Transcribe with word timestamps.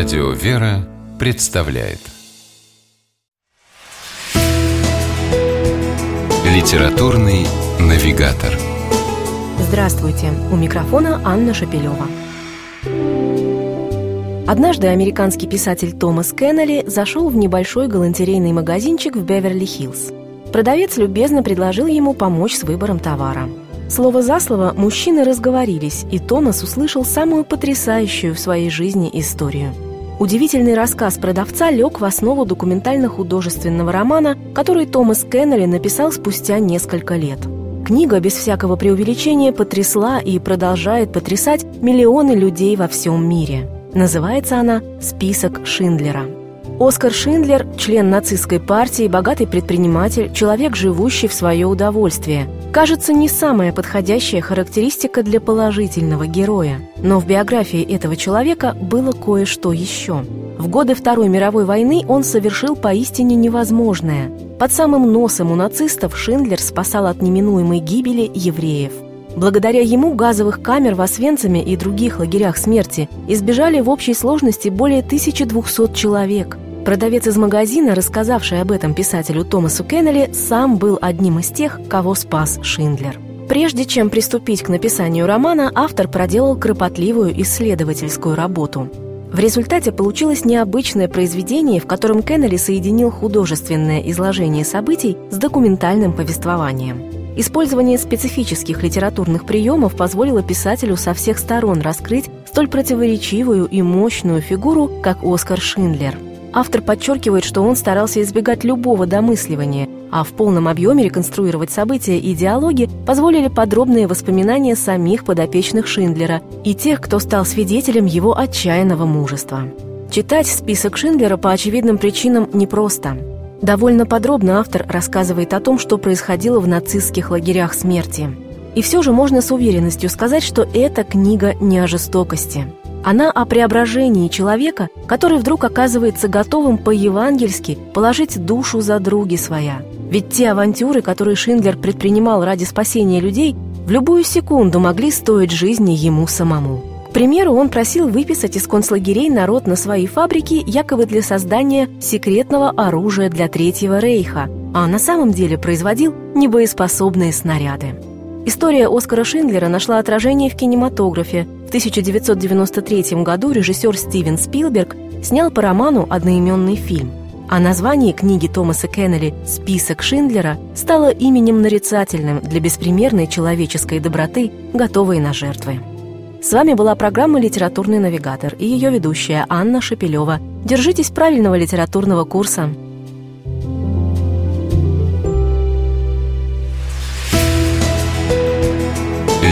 Радио 0.00 0.30
«Вера» 0.30 0.78
представляет 1.18 1.98
Литературный 6.46 7.46
навигатор 7.78 8.50
Здравствуйте! 9.58 10.32
У 10.50 10.56
микрофона 10.56 11.20
Анна 11.22 11.52
Шапилева. 11.52 12.06
Однажды 14.50 14.86
американский 14.86 15.46
писатель 15.46 15.92
Томас 15.92 16.32
Кеннелли 16.32 16.82
зашел 16.86 17.28
в 17.28 17.36
небольшой 17.36 17.86
галантерейный 17.86 18.52
магазинчик 18.52 19.16
в 19.16 19.24
Беверли-Хиллз. 19.26 20.50
Продавец 20.50 20.96
любезно 20.96 21.42
предложил 21.42 21.86
ему 21.86 22.14
помочь 22.14 22.56
с 22.56 22.62
выбором 22.62 23.00
товара. 23.00 23.50
Слово 23.90 24.22
за 24.22 24.40
слово 24.40 24.72
мужчины 24.74 25.24
разговорились, 25.24 26.06
и 26.10 26.18
Томас 26.18 26.62
услышал 26.62 27.04
самую 27.04 27.44
потрясающую 27.44 28.34
в 28.34 28.38
своей 28.40 28.70
жизни 28.70 29.10
историю. 29.12 29.74
Удивительный 30.20 30.74
рассказ 30.74 31.18
продавца 31.18 31.72
лег 31.72 31.98
в 32.00 32.04
основу 32.04 32.44
документально-художественного 32.44 33.90
романа, 33.90 34.38
который 34.54 34.86
Томас 34.86 35.24
Кеннелли 35.24 35.66
написал 35.66 36.12
спустя 36.12 36.60
несколько 36.60 37.16
лет. 37.16 37.40
Книга, 37.84 38.20
без 38.20 38.34
всякого 38.34 38.76
преувеличения, 38.76 39.50
потрясла 39.50 40.20
и 40.20 40.38
продолжает 40.38 41.12
потрясать 41.12 41.64
миллионы 41.82 42.36
людей 42.36 42.76
во 42.76 42.86
всем 42.86 43.28
мире– 43.28 43.68
Называется 43.94 44.58
она 44.58 44.82
«Список 45.00 45.66
Шиндлера». 45.66 46.39
Оскар 46.80 47.12
Шиндлер– 47.12 47.66
член 47.76 48.08
нацистской 48.08 48.58
партии, 48.58 49.06
богатый 49.06 49.46
предприниматель, 49.46 50.32
человек, 50.32 50.76
живущий 50.76 51.28
в 51.28 51.34
свое 51.34 51.66
удовольствие. 51.66 52.48
Кажется, 52.72 53.12
не 53.12 53.28
самая 53.28 53.70
подходящая 53.70 54.40
характеристика 54.40 55.22
для 55.22 55.42
положительного 55.42 56.26
героя. 56.26 56.80
Но 56.96 57.20
в 57.20 57.26
биографии 57.26 57.82
этого 57.82 58.16
человека 58.16 58.74
было 58.80 59.12
кое-что 59.12 59.74
еще. 59.74 60.24
В 60.56 60.68
годы 60.68 60.94
Второй 60.94 61.28
мировой 61.28 61.66
войны 61.66 62.02
он 62.08 62.24
совершил 62.24 62.76
поистине 62.76 63.36
невозможное. 63.36 64.30
Под 64.58 64.72
самым 64.72 65.12
носом 65.12 65.52
у 65.52 65.56
нацистов 65.56 66.16
Шиндлер 66.16 66.62
спасал 66.62 67.04
от 67.04 67.20
неминуемой 67.20 67.80
гибели 67.80 68.30
евреев– 68.32 68.92
Благодаря 69.36 69.80
ему 69.80 70.14
газовых 70.14 70.60
камер 70.60 70.96
в 70.96 71.00
Освенциме 71.00 71.62
и 71.62 71.76
других 71.76 72.18
лагерях 72.18 72.56
смерти 72.56 73.08
избежали 73.28 73.80
в 73.80 73.88
общей 73.88 74.12
сложности 74.12 74.68
более 74.68 75.00
1200 75.00 75.94
человек. 75.94 76.58
Продавец 76.84 77.26
из 77.26 77.36
магазина, 77.36 77.94
рассказавший 77.94 78.62
об 78.62 78.72
этом 78.72 78.94
писателю 78.94 79.44
Томасу 79.44 79.84
Кеннелли, 79.84 80.30
сам 80.32 80.76
был 80.76 80.98
одним 81.00 81.38
из 81.38 81.48
тех, 81.48 81.78
кого 81.88 82.14
спас 82.14 82.58
Шиндлер. 82.62 83.18
Прежде 83.48 83.84
чем 83.84 84.08
приступить 84.08 84.62
к 84.62 84.68
написанию 84.68 85.26
романа, 85.26 85.70
автор 85.74 86.08
проделал 86.08 86.56
кропотливую 86.56 87.38
исследовательскую 87.42 88.34
работу. 88.34 88.88
В 89.30 89.38
результате 89.38 89.92
получилось 89.92 90.44
необычное 90.44 91.06
произведение, 91.06 91.80
в 91.80 91.86
котором 91.86 92.22
Кеннелли 92.22 92.56
соединил 92.56 93.10
художественное 93.10 94.00
изложение 94.10 94.64
событий 94.64 95.18
с 95.30 95.36
документальным 95.36 96.14
повествованием. 96.14 97.36
Использование 97.36 97.98
специфических 97.98 98.82
литературных 98.82 99.44
приемов 99.44 99.96
позволило 99.96 100.42
писателю 100.42 100.96
со 100.96 101.12
всех 101.12 101.38
сторон 101.38 101.80
раскрыть 101.80 102.30
столь 102.46 102.68
противоречивую 102.68 103.66
и 103.66 103.82
мощную 103.82 104.40
фигуру, 104.40 104.90
как 105.02 105.22
Оскар 105.22 105.60
Шиндлер. 105.60 106.16
Автор 106.52 106.82
подчеркивает, 106.82 107.44
что 107.44 107.62
он 107.62 107.76
старался 107.76 108.20
избегать 108.22 108.64
любого 108.64 109.06
домысливания, 109.06 109.88
а 110.10 110.24
в 110.24 110.28
полном 110.28 110.68
объеме 110.68 111.04
реконструировать 111.04 111.70
события 111.70 112.18
и 112.18 112.34
диалоги 112.34 112.88
позволили 113.06 113.48
подробные 113.48 114.06
воспоминания 114.06 114.76
самих 114.76 115.24
подопечных 115.24 115.86
Шиндлера 115.86 116.42
и 116.64 116.74
тех, 116.74 117.00
кто 117.00 117.18
стал 117.18 117.44
свидетелем 117.44 118.06
его 118.06 118.36
отчаянного 118.36 119.06
мужества. 119.06 119.62
Читать 120.10 120.48
список 120.48 120.96
Шиндлера 120.96 121.36
по 121.36 121.52
очевидным 121.52 121.98
причинам 121.98 122.48
непросто– 122.52 123.16
Довольно 123.62 124.06
подробно 124.06 124.58
автор 124.58 124.86
рассказывает 124.88 125.52
о 125.52 125.60
том, 125.60 125.78
что 125.78 125.98
происходило 125.98 126.60
в 126.60 126.68
нацистских 126.68 127.30
лагерях 127.30 127.74
смерти. 127.74 128.34
И 128.74 128.82
все 128.82 129.02
же 129.02 129.12
можно 129.12 129.42
с 129.42 129.50
уверенностью 129.50 130.08
сказать, 130.08 130.42
что 130.42 130.66
эта 130.72 131.04
книга 131.04 131.54
не 131.60 131.78
о 131.78 131.86
жестокости. 131.86 132.66
Она 133.02 133.30
о 133.30 133.44
преображении 133.46 134.28
человека, 134.28 134.88
который 135.06 135.38
вдруг 135.38 135.64
оказывается 135.64 136.28
готовым 136.28 136.78
по-евангельски 136.78 137.78
положить 137.94 138.44
душу 138.44 138.80
за 138.80 138.98
други 138.98 139.36
своя. 139.36 139.82
Ведь 140.10 140.30
те 140.30 140.50
авантюры, 140.50 141.02
которые 141.02 141.36
Шиндлер 141.36 141.76
предпринимал 141.76 142.44
ради 142.44 142.64
спасения 142.64 143.20
людей, 143.20 143.54
в 143.86 143.90
любую 143.90 144.24
секунду 144.24 144.80
могли 144.80 145.10
стоить 145.10 145.50
жизни 145.50 145.92
ему 145.92 146.26
самому. 146.26 146.82
К 147.08 147.12
примеру, 147.12 147.54
он 147.54 147.70
просил 147.70 148.06
выписать 148.06 148.56
из 148.56 148.68
концлагерей 148.68 149.30
народ 149.30 149.66
на 149.66 149.74
свои 149.74 150.06
фабрики 150.06 150.62
якобы 150.64 151.06
для 151.06 151.22
создания 151.22 151.88
секретного 152.00 152.70
оружия 152.70 153.28
для 153.28 153.48
Третьего 153.48 153.98
Рейха, 153.98 154.48
а 154.72 154.86
на 154.86 155.00
самом 155.00 155.32
деле 155.32 155.58
производил 155.58 156.14
небоеспособные 156.36 157.32
снаряды. 157.32 157.96
История 158.46 158.88
Оскара 158.88 159.24
Шиндлера 159.24 159.68
нашла 159.68 159.98
отражение 159.98 160.50
в 160.50 160.56
кинематографе. 160.56 161.46
В 161.70 161.72
1993 161.72 163.22
году 163.22 163.52
режиссер 163.52 163.96
Стивен 163.96 164.38
Спилберг 164.38 164.96
снял 165.22 165.52
по 165.52 165.62
роману 165.62 166.04
одноименный 166.10 166.74
фильм. 166.74 167.12
А 167.48 167.60
название 167.60 168.12
книги 168.12 168.48
Томаса 168.48 168.88
Кеннелли 168.88 169.36
«Список 169.46 170.02
Шиндлера» 170.02 170.58
стало 170.74 171.10
именем 171.10 171.62
нарицательным 171.62 172.40
для 172.40 172.58
беспримерной 172.58 173.28
человеческой 173.28 174.00
доброты, 174.00 174.50
готовой 174.72 175.20
на 175.20 175.32
жертвы. 175.32 175.78
С 176.42 176.52
вами 176.52 176.74
была 176.74 176.96
программа 176.96 177.38
«Литературный 177.38 178.00
навигатор» 178.00 178.56
и 178.58 178.66
ее 178.66 178.90
ведущая 178.90 179.46
Анна 179.48 179.80
Шапилева. 179.80 180.40
Держитесь 180.64 181.10
правильного 181.10 181.54
литературного 181.54 182.24
курса. 182.24 182.70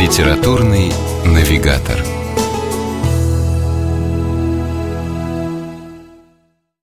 «Литературный 0.09 0.91
навигатор» 1.27 2.18